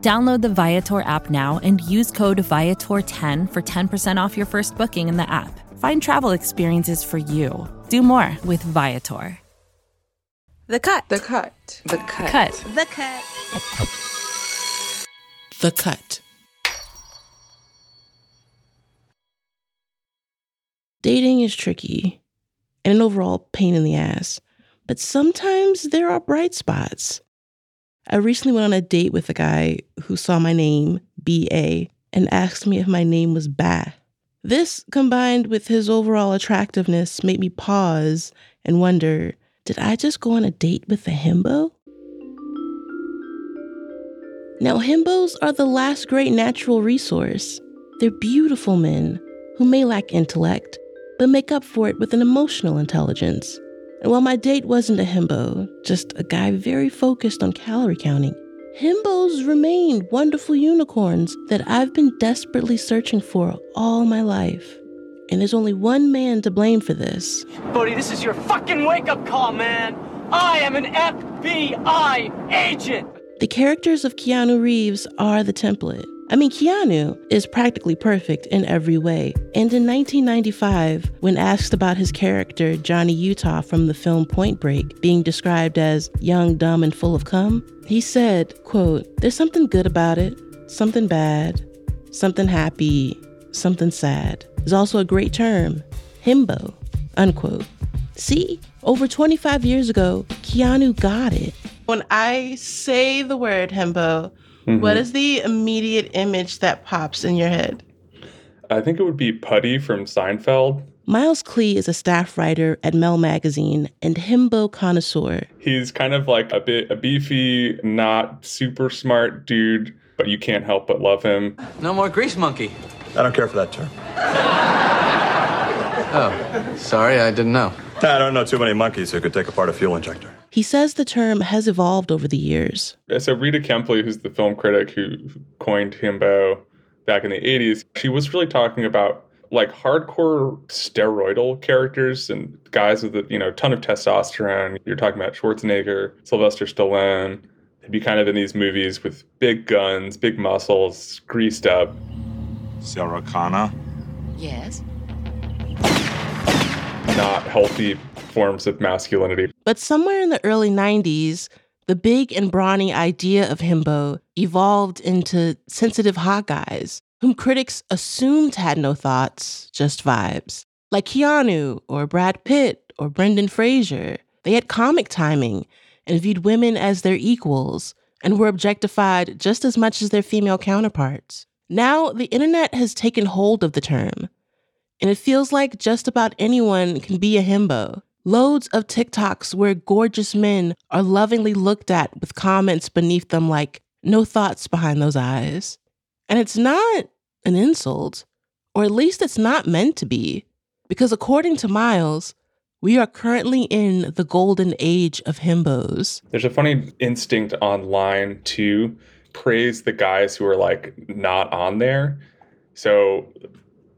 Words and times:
Download 0.00 0.40
the 0.40 0.48
Viator 0.48 1.00
app 1.00 1.28
now 1.28 1.58
and 1.64 1.80
use 1.80 2.12
code 2.12 2.38
Viator10 2.38 3.52
for 3.52 3.62
10% 3.62 4.16
off 4.16 4.36
your 4.36 4.46
first 4.46 4.76
booking 4.76 5.08
in 5.08 5.16
the 5.16 5.28
app. 5.28 5.50
Find 5.80 6.00
travel 6.00 6.30
experiences 6.30 7.02
for 7.02 7.18
you. 7.18 7.68
Do 7.88 8.02
more 8.02 8.36
with 8.44 8.62
Viator. 8.62 9.38
The 10.68 10.78
cut. 10.78 11.08
The 11.08 11.18
cut. 11.18 11.82
The 11.86 11.96
cut. 11.96 12.30
Cut. 12.30 12.52
The 12.74 12.86
cut. 12.86 13.24
The 15.60 15.72
cut. 15.72 16.20
Dating 21.02 21.40
is 21.40 21.56
tricky 21.56 22.20
and 22.84 22.96
an 22.96 23.02
overall 23.02 23.48
pain 23.52 23.74
in 23.74 23.82
the 23.82 23.96
ass, 23.96 24.40
but 24.86 24.98
sometimes 25.00 25.84
there 25.84 26.10
are 26.10 26.20
bright 26.20 26.54
spots. 26.54 27.20
I 28.10 28.16
recently 28.16 28.54
went 28.54 28.64
on 28.64 28.72
a 28.72 28.80
date 28.80 29.12
with 29.12 29.28
a 29.28 29.34
guy 29.34 29.80
who 30.04 30.16
saw 30.16 30.38
my 30.38 30.54
name, 30.54 31.00
B.A., 31.22 31.90
and 32.12 32.32
asked 32.32 32.66
me 32.66 32.78
if 32.78 32.86
my 32.86 33.04
name 33.04 33.34
was 33.34 33.48
Ba. 33.48 33.92
This, 34.42 34.82
combined 34.90 35.48
with 35.48 35.68
his 35.68 35.90
overall 35.90 36.32
attractiveness, 36.32 37.22
made 37.22 37.38
me 37.38 37.50
pause 37.50 38.32
and 38.64 38.80
wonder 38.80 39.34
did 39.66 39.78
I 39.78 39.96
just 39.96 40.20
go 40.20 40.32
on 40.32 40.46
a 40.46 40.50
date 40.50 40.84
with 40.88 41.06
a 41.06 41.10
himbo? 41.10 41.70
Now, 44.62 44.78
himbos 44.78 45.36
are 45.42 45.52
the 45.52 45.66
last 45.66 46.08
great 46.08 46.32
natural 46.32 46.80
resource. 46.80 47.60
They're 48.00 48.10
beautiful 48.10 48.76
men 48.78 49.20
who 49.58 49.66
may 49.66 49.84
lack 49.84 50.14
intellect, 50.14 50.78
but 51.18 51.28
make 51.28 51.52
up 51.52 51.62
for 51.62 51.88
it 51.90 51.98
with 51.98 52.14
an 52.14 52.22
emotional 52.22 52.78
intelligence. 52.78 53.60
And 54.02 54.12
while 54.12 54.20
my 54.20 54.36
date 54.36 54.64
wasn't 54.64 55.00
a 55.00 55.04
himbo, 55.04 55.68
just 55.84 56.12
a 56.16 56.22
guy 56.22 56.52
very 56.52 56.88
focused 56.88 57.42
on 57.42 57.52
calorie 57.52 57.96
counting, 57.96 58.34
himbos 58.78 59.46
remain 59.46 60.06
wonderful 60.12 60.54
unicorns 60.54 61.36
that 61.48 61.66
I've 61.66 61.92
been 61.92 62.16
desperately 62.18 62.76
searching 62.76 63.20
for 63.20 63.56
all 63.74 64.04
my 64.04 64.20
life. 64.22 64.76
And 65.30 65.40
there's 65.40 65.54
only 65.54 65.72
one 65.72 66.12
man 66.12 66.42
to 66.42 66.50
blame 66.50 66.80
for 66.80 66.94
this. 66.94 67.44
Buddy, 67.74 67.94
this 67.94 68.12
is 68.12 68.22
your 68.22 68.34
fucking 68.34 68.84
wake 68.84 69.08
up 69.08 69.26
call, 69.26 69.52
man. 69.52 69.94
I 70.30 70.58
am 70.58 70.76
an 70.76 70.84
FBI 70.84 72.52
agent. 72.52 73.08
The 73.40 73.46
characters 73.46 74.04
of 74.04 74.16
Keanu 74.16 74.60
Reeves 74.60 75.06
are 75.18 75.42
the 75.42 75.52
template. 75.52 76.06
I 76.30 76.36
mean, 76.36 76.50
Keanu 76.50 77.18
is 77.30 77.46
practically 77.46 77.94
perfect 77.94 78.44
in 78.46 78.66
every 78.66 78.98
way. 78.98 79.32
And 79.54 79.72
in 79.72 79.86
1995, 79.86 81.10
when 81.20 81.38
asked 81.38 81.72
about 81.72 81.96
his 81.96 82.12
character, 82.12 82.76
Johnny 82.76 83.14
Utah 83.14 83.62
from 83.62 83.86
the 83.86 83.94
film 83.94 84.26
Point 84.26 84.60
Break, 84.60 85.00
being 85.00 85.22
described 85.22 85.78
as 85.78 86.10
young, 86.20 86.56
dumb, 86.56 86.82
and 86.82 86.94
full 86.94 87.14
of 87.14 87.24
cum, 87.24 87.64
he 87.86 88.02
said, 88.02 88.62
quote, 88.64 89.06
There's 89.16 89.34
something 89.34 89.68
good 89.68 89.86
about 89.86 90.18
it, 90.18 90.38
something 90.70 91.06
bad, 91.06 91.64
something 92.10 92.46
happy, 92.46 93.18
something 93.52 93.90
sad. 93.90 94.44
There's 94.58 94.74
also 94.74 94.98
a 94.98 95.06
great 95.06 95.32
term, 95.32 95.82
himbo, 96.22 96.74
unquote. 97.16 97.64
See, 98.16 98.60
over 98.82 99.08
25 99.08 99.64
years 99.64 99.88
ago, 99.88 100.26
Keanu 100.42 100.94
got 101.00 101.32
it. 101.32 101.54
When 101.86 102.04
I 102.10 102.56
say 102.56 103.22
the 103.22 103.38
word 103.38 103.70
himbo, 103.70 104.30
Mm-hmm. 104.68 104.82
what 104.82 104.98
is 104.98 105.12
the 105.12 105.40
immediate 105.40 106.10
image 106.12 106.58
that 106.58 106.84
pops 106.84 107.24
in 107.24 107.36
your 107.36 107.48
head? 107.48 107.82
I 108.70 108.82
think 108.82 109.00
it 109.00 109.02
would 109.02 109.16
be 109.16 109.32
Puddy 109.32 109.78
from 109.78 110.04
Seinfeld. 110.04 110.82
Miles 111.06 111.42
Klee 111.42 111.76
is 111.76 111.88
a 111.88 111.94
staff 111.94 112.36
writer 112.36 112.78
at 112.82 112.92
Mel 112.92 113.16
Magazine 113.16 113.88
and 114.02 114.14
himbo 114.16 114.70
connoisseur. 114.70 115.40
He's 115.58 115.90
kind 115.90 116.12
of 116.12 116.28
like 116.28 116.52
a 116.52 116.60
bit 116.60 116.90
a 116.90 116.96
beefy, 116.96 117.80
not 117.82 118.44
super 118.44 118.90
smart 118.90 119.46
dude, 119.46 119.98
but 120.18 120.28
you 120.28 120.36
can't 120.36 120.66
help 120.66 120.86
but 120.86 121.00
love 121.00 121.22
him. 121.22 121.56
No 121.80 121.94
more 121.94 122.10
grease 122.10 122.36
monkey. 122.36 122.70
I 123.16 123.22
don't 123.22 123.34
care 123.34 123.48
for 123.48 123.56
that 123.56 123.72
term. 123.72 123.88
Oh, 126.10 126.74
sorry, 126.76 127.20
I 127.20 127.30
didn't 127.30 127.52
know. 127.52 127.72
I 128.02 128.18
don't 128.18 128.34
know 128.34 128.44
too 128.44 128.58
many 128.58 128.74
monkeys 128.74 129.10
who 129.12 129.20
could 129.22 129.32
take 129.32 129.48
apart 129.48 129.70
a 129.70 129.72
fuel 129.72 129.96
injector. 129.96 130.34
He 130.50 130.62
says 130.62 130.94
the 130.94 131.04
term 131.04 131.40
has 131.40 131.68
evolved 131.68 132.10
over 132.10 132.26
the 132.26 132.36
years. 132.36 132.96
So 133.18 133.34
Rita 133.34 133.60
Kempley, 133.60 134.02
who's 134.02 134.18
the 134.18 134.30
film 134.30 134.56
critic 134.56 134.90
who 134.90 135.16
coined 135.58 135.94
himbo 135.94 136.58
back 137.06 137.24
in 137.24 137.30
the 137.30 137.40
80s, 137.40 137.84
she 137.96 138.08
was 138.08 138.32
really 138.32 138.46
talking 138.46 138.84
about 138.84 139.24
like 139.50 139.72
hardcore 139.72 140.58
steroidal 140.66 141.60
characters 141.62 142.28
and 142.28 142.58
guys 142.70 143.02
with 143.02 143.16
a 143.16 143.26
you 143.30 143.38
know 143.38 143.50
ton 143.52 143.72
of 143.72 143.80
testosterone. 143.80 144.78
You're 144.84 144.96
talking 144.96 145.20
about 145.20 145.34
Schwarzenegger, 145.34 146.12
Sylvester 146.24 146.66
Stallone. 146.66 147.42
They'd 147.80 147.90
be 147.90 148.00
kind 148.00 148.20
of 148.20 148.28
in 148.28 148.34
these 148.34 148.54
movies 148.54 149.02
with 149.02 149.24
big 149.38 149.66
guns, 149.66 150.16
big 150.16 150.38
muscles, 150.38 151.20
greased 151.26 151.66
up. 151.66 151.94
Sarah 152.80 153.22
Connor. 153.22 153.72
Yes. 154.36 154.82
not 157.16 157.42
healthy 157.42 157.98
forms 158.38 158.66
of 158.66 158.80
masculinity. 158.80 159.50
But 159.64 159.78
somewhere 159.78 160.20
in 160.20 160.30
the 160.30 160.44
early 160.44 160.70
90s, 160.70 161.48
the 161.88 161.96
big 161.96 162.32
and 162.32 162.50
brawny 162.50 162.92
idea 162.92 163.50
of 163.50 163.58
himbo 163.58 164.20
evolved 164.36 165.00
into 165.00 165.56
sensitive 165.68 166.16
hot 166.16 166.46
guys 166.46 167.00
whom 167.20 167.34
critics 167.34 167.82
assumed 167.90 168.54
had 168.54 168.78
no 168.78 168.94
thoughts, 168.94 169.70
just 169.72 170.04
vibes. 170.04 170.64
Like 170.90 171.06
Keanu 171.06 171.80
or 171.88 172.06
Brad 172.06 172.44
Pitt 172.44 172.92
or 172.98 173.08
Brendan 173.08 173.48
Fraser. 173.48 174.18
They 174.44 174.52
had 174.52 174.68
comic 174.68 175.08
timing 175.08 175.66
and 176.06 176.20
viewed 176.20 176.44
women 176.44 176.76
as 176.76 177.02
their 177.02 177.16
equals 177.16 177.94
and 178.22 178.38
were 178.38 178.48
objectified 178.48 179.38
just 179.38 179.64
as 179.64 179.76
much 179.76 180.00
as 180.00 180.10
their 180.10 180.22
female 180.22 180.58
counterparts. 180.58 181.46
Now, 181.68 182.10
the 182.10 182.26
internet 182.26 182.74
has 182.74 182.94
taken 182.94 183.26
hold 183.26 183.62
of 183.62 183.72
the 183.72 183.80
term, 183.80 184.28
and 185.00 185.10
it 185.10 185.18
feels 185.18 185.52
like 185.52 185.78
just 185.78 186.08
about 186.08 186.34
anyone 186.38 187.00
can 187.00 187.18
be 187.18 187.36
a 187.36 187.42
himbo. 187.42 188.02
Loads 188.28 188.66
of 188.74 188.86
TikToks 188.86 189.54
where 189.54 189.72
gorgeous 189.72 190.34
men 190.34 190.74
are 190.90 191.02
lovingly 191.02 191.54
looked 191.54 191.90
at 191.90 192.10
with 192.20 192.34
comments 192.34 192.90
beneath 192.90 193.30
them 193.30 193.48
like, 193.48 193.80
no 194.02 194.22
thoughts 194.22 194.66
behind 194.66 195.00
those 195.00 195.16
eyes. 195.16 195.78
And 196.28 196.38
it's 196.38 196.58
not 196.58 197.08
an 197.46 197.56
insult, 197.56 198.26
or 198.74 198.84
at 198.84 198.90
least 198.90 199.22
it's 199.22 199.38
not 199.38 199.66
meant 199.66 199.96
to 199.96 200.04
be, 200.04 200.44
because 200.90 201.10
according 201.10 201.56
to 201.56 201.68
Miles, 201.68 202.34
we 202.82 202.98
are 202.98 203.06
currently 203.06 203.62
in 203.62 204.12
the 204.14 204.24
golden 204.24 204.74
age 204.78 205.22
of 205.24 205.38
himbos. 205.38 206.20
There's 206.30 206.44
a 206.44 206.50
funny 206.50 206.92
instinct 206.98 207.54
online 207.62 208.42
to 208.44 208.94
praise 209.32 209.84
the 209.84 209.92
guys 209.92 210.36
who 210.36 210.44
are 210.44 210.56
like 210.56 210.92
not 211.08 211.50
on 211.50 211.78
there. 211.78 212.20
So 212.74 213.26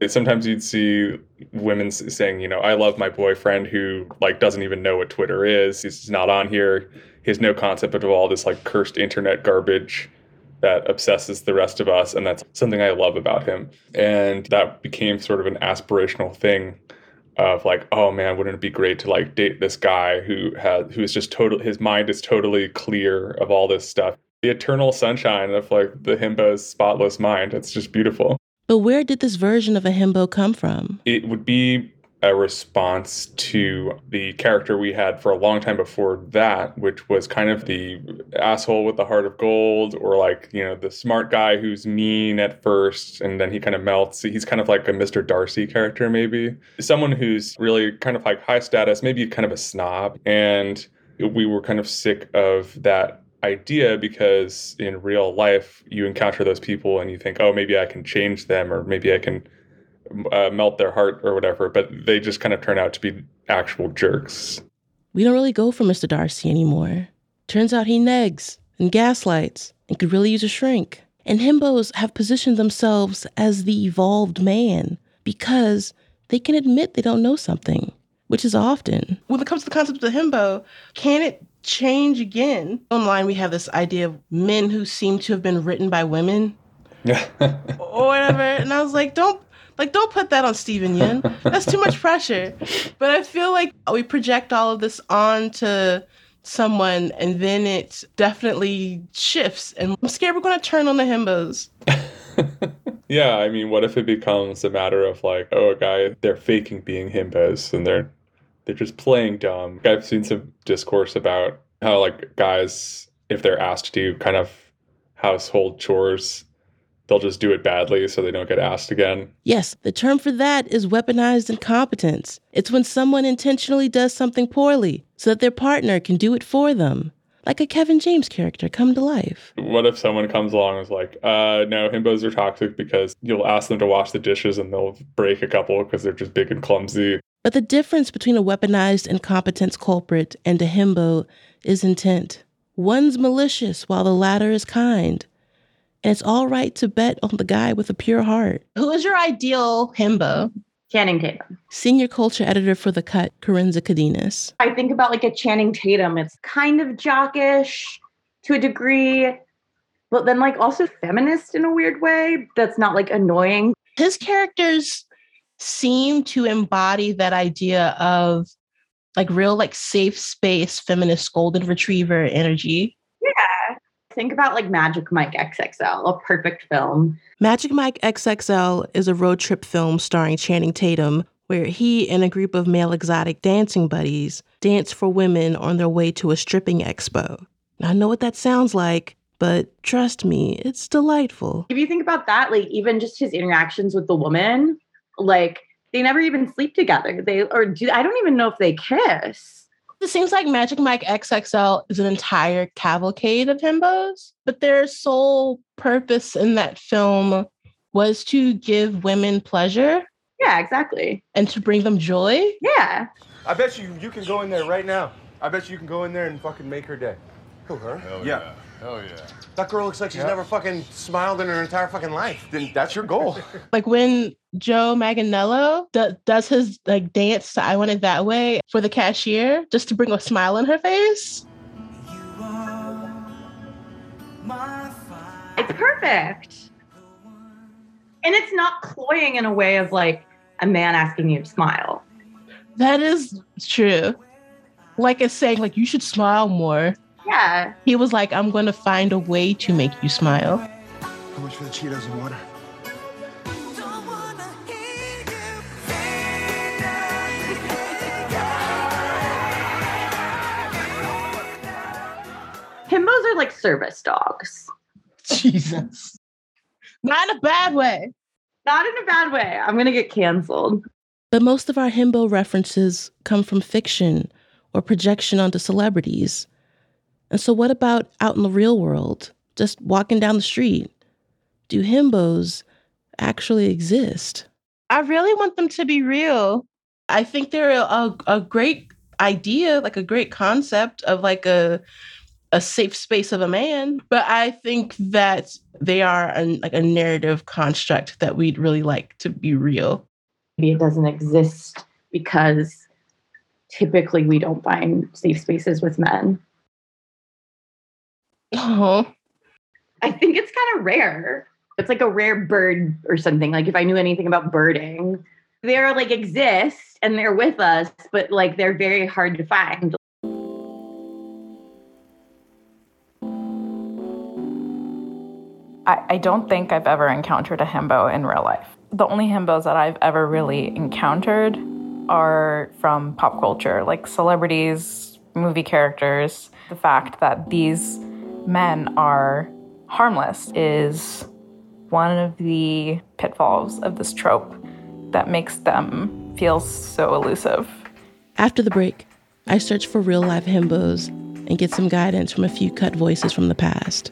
sometimes 0.07 0.47
you'd 0.47 0.63
see 0.63 1.17
women 1.53 1.91
saying, 1.91 2.39
you 2.39 2.47
know, 2.47 2.59
I 2.59 2.73
love 2.73 2.97
my 2.97 3.09
boyfriend 3.09 3.67
who 3.67 4.07
like 4.21 4.39
doesn't 4.39 4.63
even 4.63 4.81
know 4.81 4.97
what 4.97 5.09
Twitter 5.09 5.45
is. 5.45 5.81
He's 5.81 6.09
not 6.09 6.29
on 6.29 6.47
here. 6.47 6.89
He 7.23 7.29
has 7.31 7.39
no 7.39 7.53
concept 7.53 7.93
of 7.93 8.03
all 8.05 8.27
this 8.27 8.45
like 8.45 8.63
cursed 8.63 8.97
internet 8.97 9.43
garbage. 9.43 10.09
that 10.61 10.89
obsesses 10.89 11.41
the 11.43 11.53
rest 11.53 11.79
of 11.79 11.89
us. 11.89 12.13
And 12.13 12.25
that's 12.25 12.43
something 12.53 12.81
I 12.81 12.91
love 12.91 13.15
about 13.15 13.43
him. 13.43 13.69
And 13.95 14.45
that 14.47 14.81
became 14.83 15.19
sort 15.19 15.39
of 15.39 15.47
an 15.47 15.57
aspirational 15.61 16.35
thing 16.35 16.79
of 17.37 17.65
like, 17.65 17.87
oh 17.91 18.11
man, 18.11 18.37
wouldn't 18.37 18.55
it 18.55 18.61
be 18.61 18.69
great 18.69 18.99
to 18.99 19.09
like 19.09 19.35
date 19.35 19.59
this 19.59 19.75
guy 19.77 20.21
who 20.21 20.53
has 20.55 20.93
who's 20.93 21.13
just 21.13 21.31
total 21.31 21.59
his 21.59 21.79
mind 21.79 22.09
is 22.09 22.21
totally 22.21 22.69
clear 22.69 23.31
of 23.31 23.49
all 23.51 23.67
this 23.67 23.87
stuff. 23.89 24.17
The 24.43 24.49
eternal 24.49 24.91
sunshine 24.91 25.51
of 25.51 25.71
like 25.71 25.91
the 26.03 26.15
himbo's 26.17 26.67
spotless 26.67 27.19
mind. 27.19 27.53
It's 27.53 27.71
just 27.71 27.91
beautiful. 27.91 28.37
But 28.71 28.77
where 28.77 29.03
did 29.03 29.19
this 29.19 29.35
version 29.35 29.75
of 29.75 29.85
a 29.85 29.89
himbo 29.89 30.31
come 30.31 30.53
from? 30.53 31.01
It 31.03 31.27
would 31.27 31.43
be 31.43 31.91
a 32.21 32.33
response 32.33 33.25
to 33.25 33.99
the 34.07 34.31
character 34.35 34.77
we 34.77 34.93
had 34.93 35.21
for 35.21 35.29
a 35.33 35.37
long 35.37 35.59
time 35.59 35.75
before 35.75 36.23
that, 36.29 36.77
which 36.77 37.09
was 37.09 37.27
kind 37.27 37.49
of 37.49 37.65
the 37.65 37.99
asshole 38.39 38.85
with 38.85 38.95
the 38.95 39.03
heart 39.03 39.25
of 39.25 39.37
gold, 39.37 39.95
or 39.95 40.15
like, 40.15 40.47
you 40.53 40.63
know, 40.63 40.75
the 40.75 40.89
smart 40.89 41.29
guy 41.29 41.57
who's 41.57 41.85
mean 41.85 42.39
at 42.39 42.63
first 42.63 43.19
and 43.19 43.41
then 43.41 43.51
he 43.51 43.59
kind 43.59 43.75
of 43.75 43.83
melts. 43.83 44.21
He's 44.21 44.45
kind 44.45 44.61
of 44.61 44.69
like 44.69 44.87
a 44.87 44.93
Mr. 44.93 45.27
Darcy 45.27 45.67
character, 45.67 46.09
maybe. 46.09 46.55
Someone 46.79 47.11
who's 47.11 47.57
really 47.59 47.91
kind 47.97 48.15
of 48.15 48.23
like 48.23 48.41
high 48.41 48.59
status, 48.59 49.03
maybe 49.03 49.27
kind 49.27 49.45
of 49.45 49.51
a 49.51 49.57
snob. 49.57 50.17
And 50.25 50.87
we 51.19 51.45
were 51.45 51.61
kind 51.61 51.77
of 51.77 51.89
sick 51.89 52.29
of 52.33 52.81
that 52.83 53.20
idea 53.43 53.97
because 53.97 54.75
in 54.79 55.01
real 55.01 55.33
life, 55.33 55.83
you 55.89 56.05
encounter 56.05 56.43
those 56.43 56.59
people 56.59 56.99
and 56.99 57.09
you 57.11 57.17
think, 57.17 57.39
oh, 57.39 57.53
maybe 57.53 57.77
I 57.77 57.85
can 57.85 58.03
change 58.03 58.47
them, 58.47 58.71
or 58.71 58.83
maybe 58.83 59.13
I 59.13 59.19
can 59.19 59.47
uh, 60.31 60.49
melt 60.51 60.77
their 60.77 60.91
heart 60.91 61.21
or 61.23 61.33
whatever, 61.33 61.69
but 61.69 61.89
they 62.05 62.19
just 62.19 62.39
kind 62.39 62.53
of 62.53 62.61
turn 62.61 62.77
out 62.77 62.93
to 62.93 63.01
be 63.01 63.23
actual 63.49 63.89
jerks. 63.89 64.61
We 65.13 65.23
don't 65.23 65.33
really 65.33 65.53
go 65.53 65.71
for 65.71 65.83
Mr. 65.83 66.07
Darcy 66.07 66.49
anymore. 66.49 67.07
Turns 67.47 67.73
out 67.73 67.87
he 67.87 67.99
negs 67.99 68.57
and 68.79 68.91
gaslights 68.91 69.73
and 69.89 69.99
could 69.99 70.11
really 70.11 70.29
use 70.29 70.43
a 70.43 70.47
shrink. 70.47 71.03
And 71.25 71.39
himbos 71.39 71.93
have 71.95 72.13
positioned 72.13 72.57
themselves 72.57 73.27
as 73.37 73.65
the 73.65 73.85
evolved 73.85 74.41
man 74.41 74.97
because 75.23 75.93
they 76.29 76.39
can 76.39 76.55
admit 76.55 76.93
they 76.93 77.01
don't 77.01 77.21
know 77.21 77.35
something, 77.35 77.91
which 78.27 78.45
is 78.45 78.55
often. 78.55 79.19
When 79.27 79.39
it 79.39 79.47
comes 79.47 79.61
to 79.63 79.69
the 79.69 79.73
concept 79.73 80.01
of 80.03 80.11
the 80.11 80.17
himbo, 80.17 80.63
can 80.93 81.21
it 81.21 81.45
change 81.63 82.19
again? 82.19 82.81
Online, 82.89 83.25
we 83.25 83.33
have 83.35 83.51
this 83.51 83.69
idea 83.69 84.07
of 84.07 84.19
men 84.29 84.69
who 84.69 84.85
seem 84.85 85.19
to 85.19 85.33
have 85.33 85.41
been 85.41 85.63
written 85.63 85.89
by 85.89 86.03
women 86.03 86.55
or 87.05 88.07
whatever. 88.07 88.41
And 88.41 88.73
I 88.73 88.81
was 88.81 88.93
like, 88.93 89.15
don't 89.15 89.41
like, 89.77 89.93
don't 89.93 90.11
put 90.11 90.29
that 90.29 90.45
on 90.45 90.53
Steven 90.53 90.95
Yeun. 90.95 91.41
That's 91.43 91.65
too 91.65 91.79
much 91.79 91.99
pressure. 91.99 92.53
But 92.99 93.11
I 93.11 93.23
feel 93.23 93.51
like 93.51 93.73
we 93.91 94.03
project 94.03 94.53
all 94.53 94.71
of 94.71 94.79
this 94.79 95.01
onto 95.09 96.01
someone 96.43 97.11
and 97.17 97.39
then 97.39 97.65
it 97.65 98.03
definitely 98.15 99.03
shifts. 99.13 99.73
And 99.73 99.97
I'm 100.01 100.09
scared 100.09 100.35
we're 100.35 100.41
going 100.41 100.59
to 100.59 100.63
turn 100.63 100.87
on 100.87 100.97
the 100.97 101.03
himbos. 101.03 101.69
yeah, 103.09 103.37
I 103.37 103.49
mean, 103.49 103.69
what 103.69 103.83
if 103.83 103.97
it 103.97 104.05
becomes 104.05 104.63
a 104.63 104.69
matter 104.69 105.03
of 105.03 105.23
like, 105.23 105.47
oh, 105.51 105.71
a 105.71 105.75
guy, 105.75 106.15
they're 106.21 106.35
faking 106.35 106.81
being 106.81 107.09
himbos 107.09 107.73
and 107.73 107.85
they're 107.85 108.11
they're 108.65 108.75
just 108.75 108.97
playing 108.97 109.37
dumb. 109.37 109.79
I've 109.85 110.05
seen 110.05 110.23
some 110.23 110.53
discourse 110.65 111.15
about 111.15 111.61
how 111.81 111.99
like 111.99 112.35
guys, 112.35 113.09
if 113.29 113.41
they're 113.41 113.59
asked 113.59 113.85
to 113.85 113.91
do 113.91 114.17
kind 114.17 114.35
of 114.35 114.51
household 115.15 115.79
chores, 115.79 116.45
they'll 117.07 117.19
just 117.19 117.41
do 117.41 117.51
it 117.51 117.63
badly 117.63 118.07
so 118.07 118.21
they 118.21 118.31
don't 118.31 118.47
get 118.47 118.59
asked 118.59 118.91
again. 118.91 119.29
Yes, 119.43 119.75
the 119.81 119.91
term 119.91 120.19
for 120.19 120.31
that 120.31 120.71
is 120.71 120.87
weaponized 120.87 121.49
incompetence. 121.49 122.39
It's 122.51 122.71
when 122.71 122.83
someone 122.83 123.25
intentionally 123.25 123.89
does 123.89 124.13
something 124.13 124.47
poorly 124.47 125.05
so 125.17 125.31
that 125.31 125.39
their 125.39 125.51
partner 125.51 125.99
can 125.99 126.17
do 126.17 126.33
it 126.33 126.43
for 126.43 126.73
them. 126.73 127.11
Like 127.45 127.59
a 127.59 127.65
Kevin 127.65 127.99
James 127.99 128.29
character 128.29 128.69
come 128.69 128.93
to 128.93 129.01
life. 129.01 129.51
What 129.57 129.87
if 129.87 129.97
someone 129.97 130.27
comes 130.27 130.53
along 130.53 130.77
and 130.77 130.85
is 130.85 130.91
like, 130.91 131.17
uh, 131.23 131.65
no, 131.67 131.89
himbos 131.89 132.23
are 132.23 132.31
toxic 132.31 132.77
because 132.77 133.15
you'll 133.23 133.47
ask 133.47 133.67
them 133.67 133.79
to 133.79 133.87
wash 133.87 134.11
the 134.11 134.19
dishes 134.19 134.59
and 134.59 134.71
they'll 134.71 134.97
break 135.15 135.41
a 135.41 135.47
couple 135.47 135.83
because 135.83 136.03
they're 136.03 136.13
just 136.13 136.35
big 136.35 136.51
and 136.51 136.61
clumsy. 136.61 137.19
But 137.43 137.53
the 137.53 137.61
difference 137.61 138.11
between 138.11 138.37
a 138.37 138.43
weaponized 138.43 139.07
incompetence 139.07 139.75
culprit 139.75 140.35
and 140.45 140.61
a 140.61 140.67
himbo 140.67 141.25
is 141.63 141.83
intent. 141.83 142.43
One's 142.75 143.17
malicious 143.17 143.89
while 143.89 144.03
the 144.03 144.13
latter 144.13 144.51
is 144.51 144.63
kind. 144.63 145.25
And 146.03 146.11
it's 146.11 146.21
all 146.21 146.47
right 146.47 146.73
to 146.75 146.87
bet 146.87 147.17
on 147.23 147.37
the 147.37 147.43
guy 147.43 147.73
with 147.73 147.89
a 147.89 147.95
pure 147.95 148.21
heart. 148.21 148.63
Who 148.75 148.91
is 148.91 149.03
your 149.03 149.17
ideal 149.17 149.93
himbo? 149.93 150.51
Channing 150.91 151.19
Tatum. 151.19 151.57
Senior 151.69 152.07
culture 152.07 152.43
editor 152.43 152.75
for 152.75 152.91
The 152.91 153.01
Cut, 153.01 153.31
Kerensa 153.41 153.81
Cadenas. 153.81 154.53
I 154.59 154.71
think 154.71 154.91
about 154.91 155.09
like 155.09 155.23
a 155.23 155.33
Channing 155.33 155.73
Tatum. 155.73 156.17
It's 156.17 156.37
kind 156.43 156.81
of 156.81 156.89
jockish 156.89 157.85
to 158.43 158.53
a 158.55 158.59
degree, 158.59 159.35
but 160.11 160.25
then 160.25 160.39
like 160.39 160.59
also 160.59 160.87
feminist 160.99 161.55
in 161.55 161.65
a 161.65 161.73
weird 161.73 162.01
way 162.01 162.47
that's 162.55 162.77
not 162.77 162.93
like 162.93 163.09
annoying. 163.09 163.73
His 163.97 164.17
characters 164.17 165.05
seem 165.61 166.23
to 166.23 166.45
embody 166.45 167.11
that 167.11 167.33
idea 167.33 167.95
of 167.99 168.47
like 169.15 169.29
real 169.29 169.55
like 169.55 169.75
safe 169.75 170.17
space 170.17 170.79
feminist 170.79 171.31
golden 171.33 171.65
retriever 171.67 172.23
energy 172.23 172.97
Yeah. 173.21 173.75
Think 174.13 174.33
about 174.33 174.55
like 174.55 174.69
Magic 174.69 175.11
Mike 175.11 175.33
XXL, 175.33 176.07
a 176.07 176.19
perfect 176.19 176.63
film. 176.69 177.17
Magic 177.39 177.71
Mike 177.71 177.99
XXL 178.03 178.85
is 178.93 179.07
a 179.07 179.15
road 179.15 179.39
trip 179.39 179.63
film 179.63 179.99
starring 179.99 180.35
Channing 180.35 180.73
Tatum, 180.73 181.23
where 181.47 181.65
he 181.65 182.09
and 182.09 182.23
a 182.23 182.29
group 182.29 182.53
of 182.53 182.67
male 182.67 182.91
exotic 182.91 183.41
dancing 183.41 183.87
buddies 183.87 184.43
dance 184.59 184.91
for 184.91 185.07
women 185.07 185.55
on 185.55 185.77
their 185.77 185.89
way 185.89 186.11
to 186.13 186.31
a 186.31 186.37
stripping 186.37 186.79
expo. 186.79 187.45
I 187.81 187.93
know 187.93 188.07
what 188.07 188.19
that 188.19 188.35
sounds 188.35 188.75
like, 188.75 189.15
but 189.39 189.81
trust 189.81 190.25
me, 190.25 190.59
it's 190.63 190.87
delightful. 190.87 191.65
If 191.69 191.77
you 191.77 191.87
think 191.87 192.01
about 192.01 192.27
that, 192.27 192.51
like 192.51 192.67
even 192.67 192.99
just 192.99 193.17
his 193.17 193.31
interactions 193.31 193.95
with 193.95 194.07
the 194.07 194.15
woman, 194.15 194.77
like 195.25 195.61
they 195.93 196.01
never 196.01 196.19
even 196.19 196.51
sleep 196.53 196.75
together. 196.75 197.21
They 197.21 197.43
or 197.43 197.65
do 197.65 197.89
I 197.89 198.03
don't 198.03 198.17
even 198.17 198.37
know 198.37 198.49
if 198.49 198.57
they 198.59 198.73
kiss. 198.73 199.67
It 200.01 200.09
seems 200.09 200.31
like 200.31 200.47
Magic 200.47 200.79
Mike 200.79 201.03
XXL 201.03 201.83
is 201.89 201.99
an 201.99 202.07
entire 202.07 202.67
cavalcade 202.75 203.49
of 203.49 203.57
himbos, 203.57 204.31
but 204.45 204.59
their 204.59 204.87
sole 204.87 205.59
purpose 205.77 206.35
in 206.35 206.55
that 206.55 206.79
film 206.79 207.45
was 207.93 208.23
to 208.25 208.55
give 208.55 209.03
women 209.03 209.41
pleasure. 209.41 210.03
Yeah, 210.39 210.59
exactly. 210.59 211.23
And 211.35 211.47
to 211.49 211.61
bring 211.61 211.83
them 211.83 211.99
joy. 211.99 212.51
Yeah. 212.61 213.07
I 213.45 213.53
bet 213.53 213.77
you 213.77 213.95
you 214.01 214.09
can 214.09 214.23
go 214.23 214.41
in 214.41 214.49
there 214.49 214.65
right 214.65 214.85
now. 214.85 215.11
I 215.39 215.49
bet 215.49 215.69
you 215.69 215.77
can 215.77 215.87
go 215.87 216.03
in 216.03 216.13
there 216.13 216.25
and 216.25 216.41
fucking 216.41 216.67
make 216.67 216.85
her 216.85 216.95
day. 216.95 217.15
Who, 217.77 217.85
her? 217.87 217.97
Hell 217.97 218.25
yeah. 218.25 218.39
yeah. 218.39 218.53
Hell 218.79 219.03
yeah. 219.03 219.27
That 219.55 219.69
girl 219.69 219.85
looks 219.85 220.01
like 220.01 220.11
she's 220.11 220.23
never 220.23 220.43
fucking 220.43 220.83
smiled 220.85 221.39
in 221.39 221.47
her 221.47 221.61
entire 221.61 221.87
fucking 221.87 222.11
life. 222.11 222.47
Then 222.51 222.71
that's 222.73 222.95
your 222.95 223.03
goal. 223.03 223.37
like 223.71 223.85
when 223.85 224.35
Joe 224.57 224.95
Manganiello 224.97 225.85
do- 225.91 226.17
does 226.25 226.47
his 226.47 226.79
like 226.85 227.13
dance 227.13 227.53
to 227.53 227.63
I 227.63 227.75
Want 227.77 227.91
It 227.91 228.01
That 228.01 228.25
Way 228.25 228.59
for 228.69 228.81
the 228.81 228.89
cashier 228.89 229.65
just 229.71 229.87
to 229.89 229.95
bring 229.95 230.11
a 230.11 230.19
smile 230.19 230.57
on 230.57 230.65
her 230.65 230.77
face. 230.79 231.45
It's 235.57 235.73
perfect. 235.73 236.71
And 238.23 238.35
it's 238.35 238.53
not 238.53 238.81
cloying 238.81 239.35
in 239.35 239.45
a 239.45 239.53
way 239.53 239.77
of 239.77 239.91
like 239.91 240.25
a 240.59 240.67
man 240.67 240.95
asking 240.95 241.29
you 241.29 241.39
to 241.39 241.45
smile. 241.45 242.03
That 242.77 242.99
is 242.99 243.39
true. 243.59 244.15
Like 244.97 245.21
it's 245.21 245.33
saying 245.33 245.59
like 245.59 245.77
you 245.77 245.85
should 245.85 246.03
smile 246.03 246.47
more. 246.47 246.95
Yeah. 247.25 247.73
He 247.85 247.95
was 247.95 248.13
like, 248.13 248.33
I'm 248.33 248.51
going 248.51 248.65
to 248.65 248.73
find 248.73 249.11
a 249.11 249.19
way 249.19 249.53
to 249.55 249.73
make 249.73 249.91
you 250.01 250.09
smile. 250.09 250.57
How 251.01 251.41
much 251.41 251.55
for 251.55 251.63
the 251.63 251.69
Cheetos 251.69 252.05
and 252.05 252.21
water? 252.21 252.37
Himbos 262.89 263.31
are 263.31 263.35
like 263.37 263.51
service 263.51 264.01
dogs. 264.01 264.67
Jesus. 265.23 266.19
Not 267.03 267.29
in 267.29 267.37
a 267.37 267.39
bad 267.39 267.73
way. 267.73 268.11
Not 268.65 268.85
in 268.85 268.97
a 269.01 269.05
bad 269.05 269.31
way. 269.31 269.59
I'm 269.65 269.75
going 269.75 269.85
to 269.85 269.93
get 269.93 270.11
canceled. 270.11 270.85
But 271.31 271.41
most 271.41 271.69
of 271.69 271.77
our 271.77 271.89
himbo 271.89 272.29
references 272.29 273.09
come 273.23 273.43
from 273.43 273.61
fiction 273.61 274.29
or 274.73 274.81
projection 274.81 275.39
onto 275.39 275.57
celebrities. 275.57 276.47
And 277.31 277.39
so, 277.39 277.53
what 277.53 277.71
about 277.71 278.11
out 278.19 278.35
in 278.35 278.43
the 278.43 278.49
real 278.49 278.79
world, 278.79 279.31
just 279.55 279.81
walking 279.81 280.19
down 280.19 280.35
the 280.35 280.41
street? 280.41 280.91
Do 281.69 281.81
himbos 281.81 282.63
actually 283.19 283.67
exist? 283.67 284.45
I 284.89 284.99
really 284.99 285.33
want 285.35 285.55
them 285.55 285.69
to 285.69 285.85
be 285.85 286.01
real. 286.01 286.65
I 287.07 287.23
think 287.23 287.51
they're 287.51 287.71
a, 287.71 288.15
a 288.27 288.41
great 288.41 288.91
idea, 289.21 289.79
like 289.79 289.95
a 289.95 290.03
great 290.03 290.29
concept 290.29 291.01
of 291.03 291.21
like 291.21 291.45
a 291.45 291.81
a 292.51 292.59
safe 292.59 292.93
space 292.93 293.31
of 293.31 293.39
a 293.39 293.47
man. 293.47 294.01
But 294.09 294.25
I 294.27 294.51
think 294.51 294.97
that 294.97 295.55
they 295.79 296.01
are 296.01 296.27
an, 296.27 296.59
like 296.59 296.73
a 296.73 296.81
narrative 296.81 297.45
construct 297.45 298.19
that 298.19 298.35
we'd 298.35 298.57
really 298.57 298.83
like 298.83 299.17
to 299.19 299.29
be 299.29 299.55
real. 299.55 300.05
Maybe 300.57 300.73
it 300.73 300.79
doesn't 300.79 301.07
exist 301.07 301.85
because 302.11 302.75
typically 303.69 304.25
we 304.25 304.37
don't 304.37 304.61
find 304.63 305.07
safe 305.13 305.39
spaces 305.39 305.81
with 305.81 305.97
men. 305.97 306.37
Oh. 308.53 309.11
I 310.01 310.11
think 310.11 310.37
it's 310.37 310.51
kind 310.51 310.79
of 310.79 310.85
rare. 310.85 311.47
It's 311.77 311.89
like 311.89 312.01
a 312.01 312.09
rare 312.09 312.35
bird 312.35 312.97
or 313.07 313.17
something. 313.17 313.51
Like 313.51 313.67
if 313.67 313.75
I 313.75 313.83
knew 313.83 313.95
anything 313.95 314.27
about 314.27 314.51
birding, 314.51 315.23
they're 315.63 315.95
like 315.95 316.11
exist 316.11 316.97
and 317.01 317.17
they're 317.17 317.33
with 317.33 317.59
us, 317.59 317.89
but 318.11 318.31
like 318.31 318.57
they're 318.57 318.77
very 318.77 319.05
hard 319.05 319.37
to 319.37 319.45
find. 319.45 319.95
I, 325.87 326.03
I 326.09 326.17
don't 326.17 326.47
think 326.47 326.71
I've 326.71 326.87
ever 326.87 327.07
encountered 327.07 327.61
a 327.61 327.65
himbo 327.65 328.13
in 328.13 328.25
real 328.25 328.43
life. 328.43 328.67
The 328.91 329.07
only 329.07 329.27
himbos 329.27 329.63
that 329.63 329.75
I've 329.77 329.97
ever 330.01 330.27
really 330.27 330.75
encountered 330.75 331.57
are 332.09 332.71
from 332.79 333.15
pop 333.15 333.39
culture, 333.39 333.83
like 333.83 334.05
celebrities, 334.05 335.19
movie 335.33 335.63
characters. 335.63 336.49
The 336.69 336.75
fact 336.75 337.19
that 337.21 337.49
these 337.49 337.99
men 338.47 338.93
are 338.97 339.49
harmless 339.87 340.51
is 340.55 341.25
one 341.89 342.17
of 342.17 342.37
the 342.37 342.99
pitfalls 343.17 343.79
of 343.81 343.97
this 343.97 344.13
trope 344.13 344.55
that 345.11 345.29
makes 345.29 345.57
them 345.57 346.33
feel 346.37 346.59
so 346.59 347.13
elusive. 347.13 347.69
After 348.37 348.61
the 348.61 348.69
break, 348.69 349.05
I 349.47 349.57
search 349.57 349.87
for 349.87 349.99
real 349.99 350.21
life 350.21 350.45
himbos 350.45 351.09
and 351.47 351.57
get 351.57 351.71
some 351.71 351.89
guidance 351.89 352.31
from 352.31 352.45
a 352.45 352.49
few 352.49 352.71
cut 352.71 352.95
voices 352.95 353.33
from 353.33 353.49
the 353.49 353.55
past. 353.55 354.11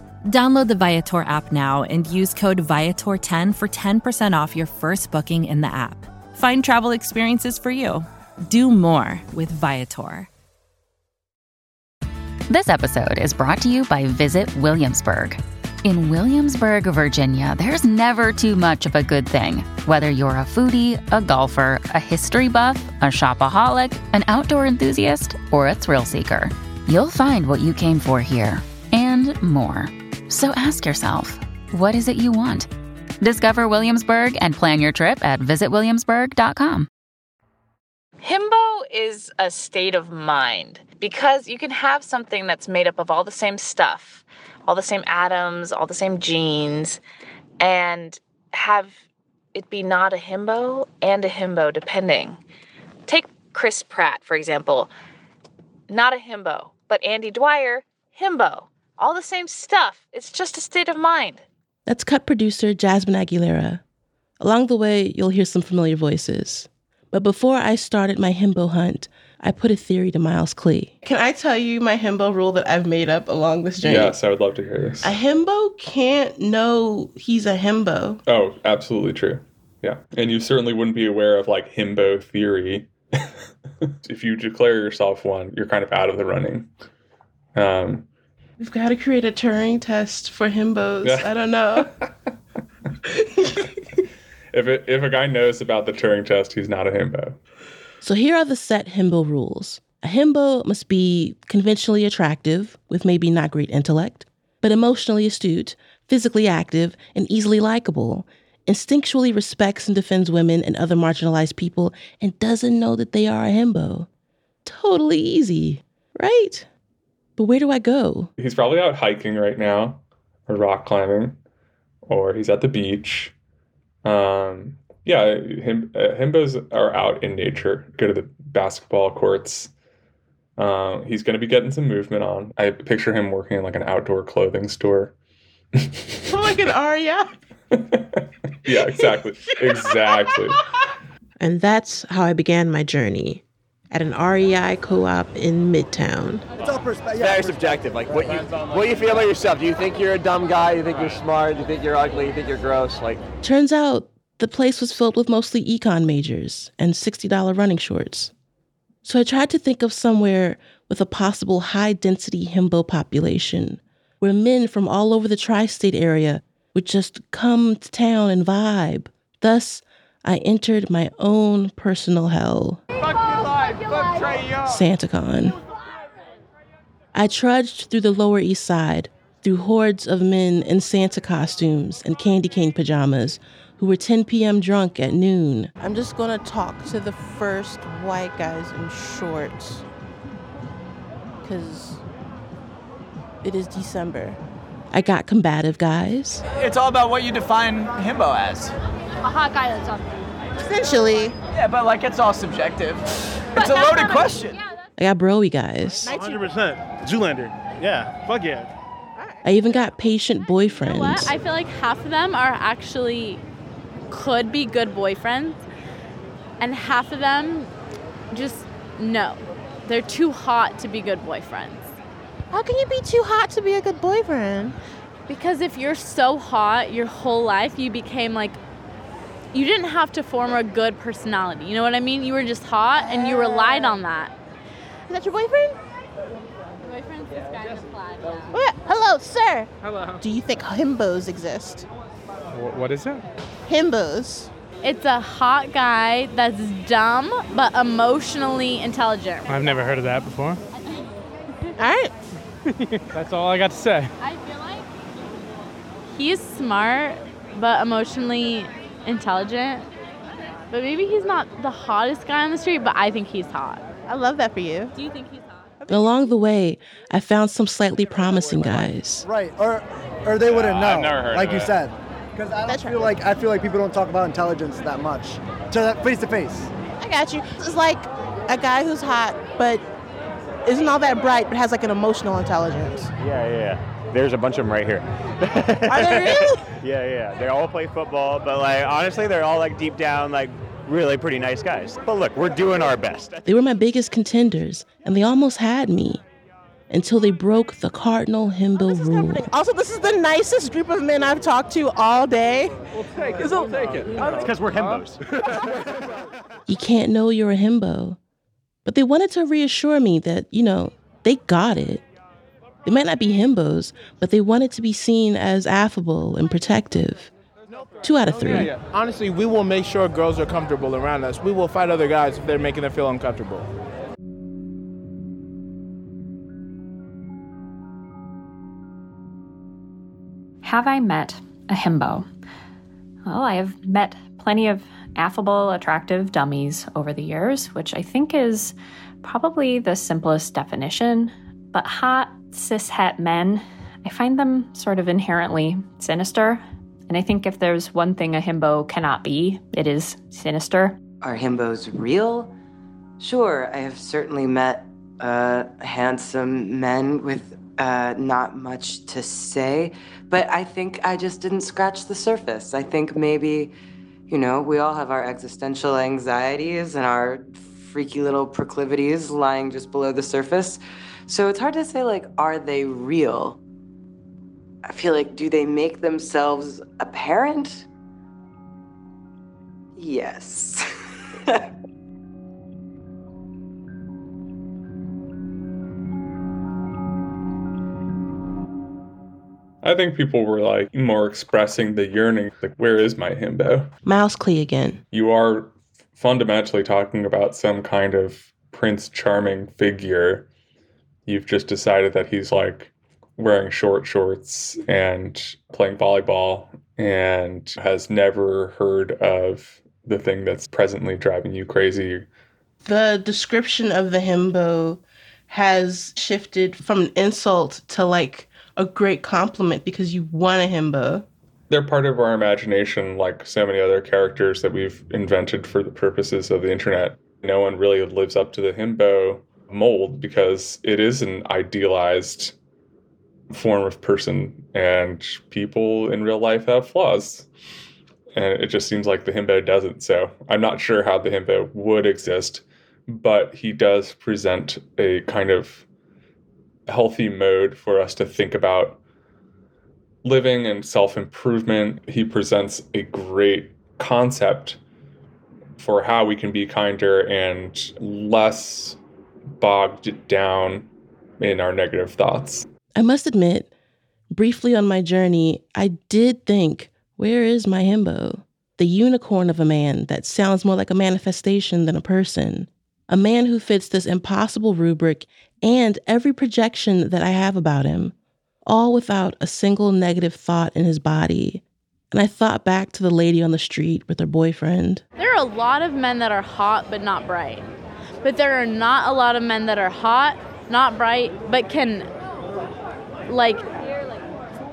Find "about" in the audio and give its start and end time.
95.61-95.87, 149.11-149.27, 196.89-197.09, 274.07-274.25, 397.25-397.55, 448.53-448.99, 477.55-477.85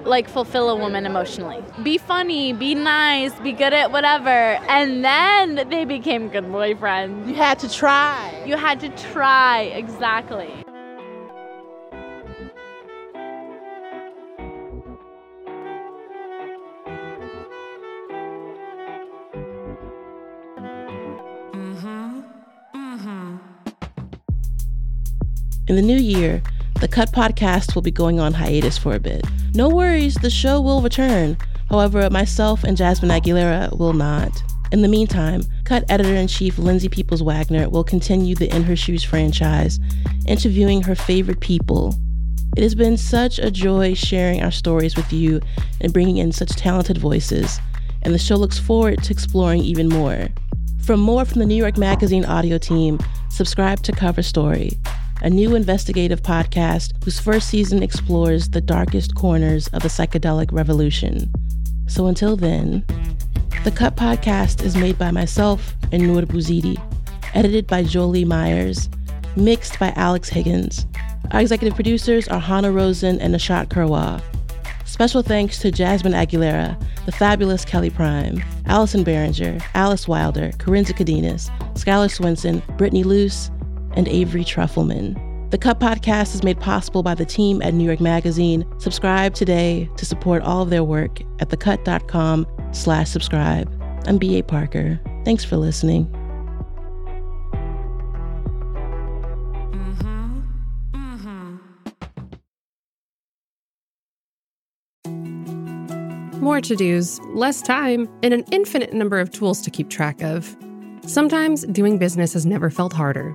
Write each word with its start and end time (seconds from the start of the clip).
like 0.05 0.29
fulfill 0.29 0.71
a 0.71 0.77
woman 0.77 1.07
emotionally. 1.07 1.63
Be 1.83 1.99
funny, 1.99 2.53
be 2.53 2.75
nice, 2.75 3.35
be 3.41 3.53
good 3.53 3.73
at 3.75 3.93
whatever. 3.93 4.31
And 4.31 5.05
then 5.05 5.69
they 5.69 5.85
became 5.85 6.29
good 6.29 6.45
boyfriends. 6.45 7.29
You 7.29 7.35
had 7.35 7.59
to 7.61 7.71
try. 7.71 8.43
You 8.47 8.57
had 8.57 8.81
to 8.81 8.89
try, 8.89 9.63
exactly. 9.63 10.65
In 25.69 25.77
the 25.77 25.83
new 25.83 25.99
year, 25.99 26.43
the 26.81 26.89
Cut 26.89 27.13
podcast 27.13 27.75
will 27.75 27.83
be 27.83 27.91
going 27.91 28.19
on 28.19 28.33
hiatus 28.33 28.79
for 28.79 28.95
a 28.95 28.99
bit. 28.99 29.23
No 29.53 29.69
worries, 29.69 30.15
the 30.15 30.31
show 30.31 30.63
will 30.63 30.81
return. 30.81 31.37
However, 31.69 32.09
myself 32.09 32.65
and 32.65 32.75
Jasmine 32.75 33.11
Aguilera 33.11 33.79
will 33.79 33.93
not. 33.93 34.31
In 34.73 34.81
the 34.81 34.89
meantime, 34.89 35.43
Cut 35.65 35.85
editor 35.91 36.15
in 36.15 36.27
chief 36.27 36.57
Lindsay 36.57 36.89
Peoples 36.89 37.23
Wagner 37.23 37.69
will 37.69 37.85
continue 37.85 38.35
the 38.35 38.49
In 38.55 38.63
Her 38.63 38.77
Shoes 38.77 39.05
franchise, 39.05 39.79
interviewing 40.27 40.81
her 40.81 40.95
favorite 40.95 41.41
people. 41.41 41.95
It 42.57 42.63
has 42.63 42.75
been 42.75 42.97
such 42.97 43.39
a 43.39 43.51
joy 43.51 43.93
sharing 43.93 44.43
our 44.43 44.51
stories 44.51 44.97
with 44.97 45.13
you 45.13 45.39
and 45.83 45.93
bringing 45.93 46.17
in 46.17 46.33
such 46.33 46.57
talented 46.57 46.97
voices, 46.97 47.61
and 48.01 48.15
the 48.15 48.19
show 48.19 48.37
looks 48.37 48.59
forward 48.59 49.03
to 49.03 49.13
exploring 49.13 49.61
even 49.61 49.91
more. 49.91 50.29
For 50.83 50.97
more 50.97 51.27
from 51.27 51.41
the 51.41 51.47
New 51.47 51.57
York 51.57 51.77
Magazine 51.77 52.25
audio 52.25 52.57
team, 52.57 52.99
subscribe 53.29 53.83
to 53.83 53.93
Cover 53.93 54.23
Story 54.23 54.79
a 55.23 55.31
new 55.31 55.57
investigative 55.57 56.23
podcast 56.23 56.93
whose 57.05 57.19
first 57.19 57.49
season 57.49 57.83
explores 57.83 58.51
the 58.51 58.61
darkest 58.61 59.15
corners 59.15 59.69
of 59.69 59.83
the 59.83 59.89
psychedelic 59.89 60.53
revolution. 60.53 61.31
So 61.87 62.07
until 62.07 62.37
then, 62.37 62.85
the 63.65 63.73
Cut 63.73 63.97
podcast 63.97 64.63
is 64.63 64.77
made 64.77 64.99
by 64.99 65.11
myself 65.11 65.75
and 65.91 66.07
Noor 66.07 66.23
Bouzidi, 66.23 66.81
edited 67.35 67.67
by 67.67 67.83
Jolie 67.83 68.25
Myers, 68.25 68.89
mixed 69.35 69.79
by 69.79 69.93
Alex 69.97 70.29
Higgins. 70.29 70.87
Our 71.33 71.41
executive 71.41 71.75
producers 71.75 72.29
are 72.29 72.41
Hanna 72.41 72.71
Rosin 72.71 73.21
and 73.21 73.35
Nishat 73.35 73.69
Kurwa. 73.69 74.23
Special 74.85 75.23
thanks 75.23 75.59
to 75.59 75.71
Jasmine 75.71 76.13
Aguilera, 76.13 76.81
the 77.05 77.13
fabulous 77.13 77.65
Kelly 77.65 77.91
Prime, 77.91 78.43
Allison 78.67 79.05
Behringer, 79.05 79.63
Alice 79.75 80.07
Wilder, 80.07 80.51
Kerensa 80.53 80.93
Cadenas, 80.93 81.51
Skylar 81.75 82.11
Swenson, 82.11 82.63
Brittany 82.77 83.03
Luce, 83.03 83.51
and 83.95 84.09
Avery 84.09 84.45
Trufelman. 84.45 85.17
The 85.51 85.59
Cut 85.59 85.81
Podcast 85.81 86.35
is 86.35 86.43
made 86.43 86.61
possible 86.61 87.03
by 87.03 87.15
the 87.15 87.25
team 87.25 87.63
at 87.63 87.73
New 87.73 87.85
York 87.85 88.01
Magazine. 88.01 88.67
Subscribe 88.79 89.35
today 89.35 89.89
to 89.97 90.05
support 90.05 90.43
all 90.43 90.63
of 90.63 90.69
their 90.69 90.85
work 90.85 91.23
at 91.41 91.49
thecut.com 91.49 92.47
slash 92.73 93.09
subscribe. 93.09 93.73
I'm 94.07 94.19
B.A. 94.19 94.43
Parker. 94.43 95.01
Thanks 95.25 95.45
for 95.45 95.57
listening. 95.57 96.07
More 106.43 106.61
to 106.61 106.77
dos, 106.77 107.21
less 107.35 107.63
time, 107.63 108.09
and 108.23 108.33
an 108.33 108.45
infinite 108.53 108.93
number 108.93 109.19
of 109.19 109.31
tools 109.31 109.61
to 109.63 109.71
keep 109.71 109.91
track 109.91 110.23
of. 110.23 110.57
Sometimes 111.07 111.65
doing 111.67 111.99
business 111.99 112.33
has 112.35 112.47
never 112.47 112.71
felt 112.71 112.93
harder. 112.93 113.35